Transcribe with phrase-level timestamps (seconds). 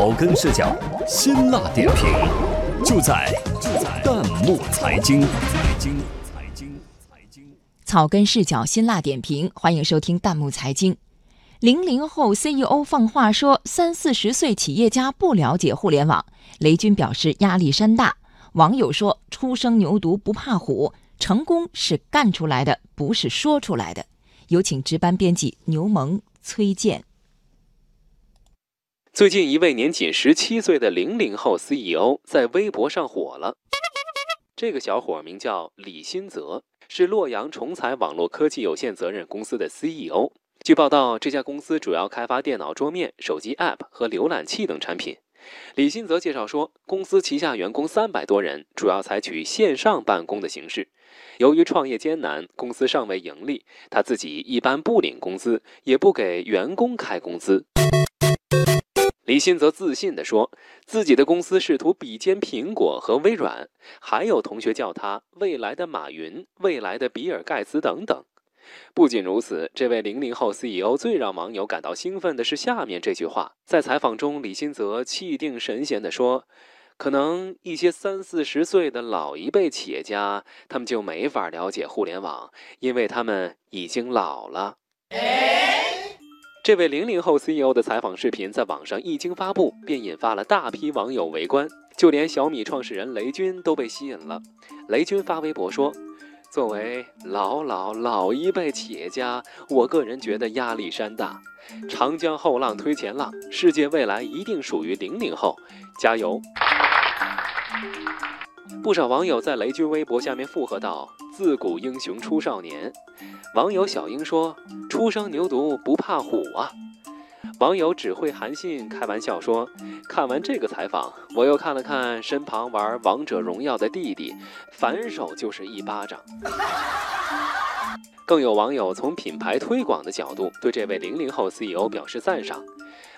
[0.00, 0.74] 草根视角，
[1.06, 2.06] 辛辣点评，
[2.82, 5.20] 就在就在弹幕财经。
[5.20, 5.28] 财
[5.78, 7.44] 经财经财经。
[7.84, 10.96] 草根视角，辛辣点评，欢迎收听弹幕财经。
[11.58, 16.24] 零零后 CEO 放话说，三四十岁企业家不了解互联网。
[16.60, 18.16] 雷军表示压力山大。
[18.54, 24.06] 网友说，初生牛犊不怕虎，成功是干出来的，不是说出来的。
[24.48, 27.04] 有请值班编辑牛萌、崔健。
[29.20, 33.54] 最近，一位年仅十七岁的零零后 CEO 在微博上火了。
[34.56, 40.32] 这个小伙名叫李新泽，是洛阳重彩网络科技有限责任公司的 CEO。
[40.64, 45.18] 据报道，这家公司主要开发电脑桌面、手机 App 和浏览器等产品。
[45.74, 50.88] 李新泽介绍说，公司旗下员工三百多人，主要采取线上办公的形式。
[51.36, 57.66] 由于创业艰难，公司尚未盈利，他自己一般不领工资，也不给员工开工资。
[59.30, 60.50] 李欣则自信地说
[60.84, 63.68] ：“自己的公司试图比肩苹果和微软，
[64.00, 68.24] 还有同学叫他未来的马云、未来的比尔盖茨等等。”
[68.92, 76.48] 不仅如此，这位零零后 CEO 最让网友感到兴奋的是下面这句话：在采访中，李欣则气定神闲地说
[76.98, 84.78] ：“可能一些三四十岁的老一辈企业家，他们就没法了解互联网，因为他们已经老了。”
[86.70, 94.40] 这位零零后 CEO 的采访视频在网上一经发布，便引发了大批网友围观，就连小米创始人雷军都被吸引了。
[94.86, 95.92] 雷军发微博说
[96.48, 101.40] ：“作为老老老一辈企业家，我个人觉得压力山大。
[101.88, 105.56] 长江后浪推前浪，世界未来一定属于零零后，
[106.00, 106.40] 加油！”
[108.80, 111.08] 不少网友在雷军微博下面附和道
[111.40, 112.92] ：“自古英雄出少年。”
[113.56, 114.54] 网友小英说
[114.90, 116.70] ：“初生牛犊不怕虎啊！”
[117.60, 119.66] 网友只会韩信开玩笑说
[120.06, 124.36] ：“看完这个采访，我又看了看身旁玩王者荣耀的弟弟，
[124.70, 126.20] 反手就是一巴掌。”
[128.26, 132.62] 更有网友从品牌推广的角度对这位零零后 CEO 表示赞赏。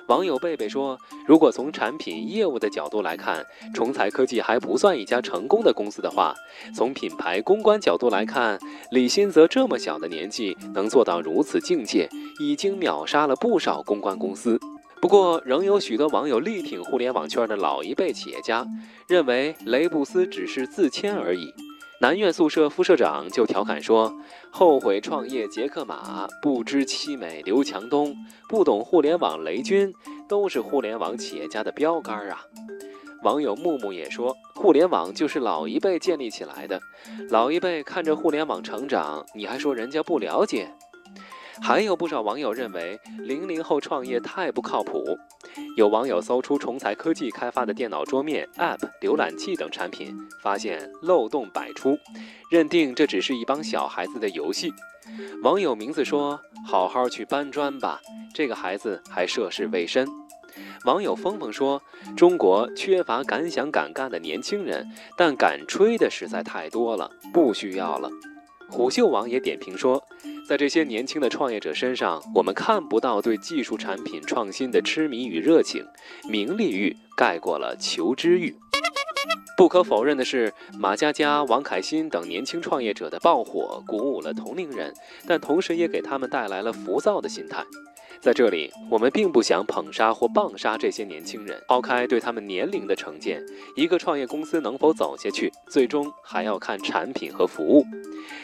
[0.08, 6.34] 网友贝贝说：“如果从产品业务的角度来看，重彩科技还不算一家成功的公司的话，
[6.74, 8.58] 从品牌公关角度来看，
[8.90, 12.08] 李新泽这么小的年纪能做到如此境界，
[12.40, 14.58] 已经秒杀了不少公关公司。
[15.00, 18.66] 不过，仍有许多网友力挺互联网圈的老一辈企业家，
[19.08, 21.54] 认为雷布斯只是自谦而已。”
[22.02, 24.12] 南苑宿舍副社长就调侃说
[24.50, 28.12] ：“后悔创业杰克马，不知凄美刘强东，
[28.48, 29.94] 不懂互联网雷军，
[30.28, 32.40] 都是互联网企业家的标杆啊。”
[33.22, 36.80] 网友木木也说：“互联网就是老一辈建立起来的，
[37.30, 40.74] 老一辈看着互联网成长，你还说人家不了解？”
[41.60, 45.18] 还有不少网友认为零零后创业太不靠谱。
[45.76, 51.98] 有网友搜出重才科技开发的电脑桌面、App、浏览器等产品，发现漏洞百出，
[52.50, 54.72] 认定这只是一帮小孩子的游戏。
[55.42, 58.00] 网友名字说：“好好去搬砖吧，
[58.34, 60.06] 这个孩子还涉世未深。”
[60.84, 61.82] 网友峰峰说
[62.16, 68.10] ：“中国缺乏敢想敢干的年轻人，但敢吹的实在太多了，不需要了。”
[68.70, 70.02] 虎嗅网也点评说。
[70.48, 75.86] 在这些年轻的创业者身上，我们看不到对技术产品创新的痴迷与热情，
[76.28, 78.54] 名利欲盖过了求知欲。
[79.56, 84.92] 不可否认的是，马佳佳、王凯欣等年轻创业者的爆火，鼓舞了同龄人，
[85.26, 87.64] 但同时也给他们带来了浮躁的心态。
[88.22, 91.60] 在这里，我们并不想捧杀或棒杀这些年轻人。
[91.66, 93.44] 抛开对他们年龄的成见，
[93.74, 97.84] 一个创业公司能否走下去，最终还要看产品和服务。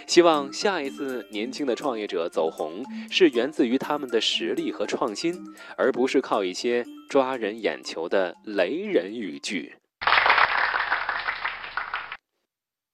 [0.09, 5.33] 希望下一次年轻的创业者走红，是源自于他们的实力和创新，
[5.77, 9.75] 而不是靠一些抓人眼球的雷人语句。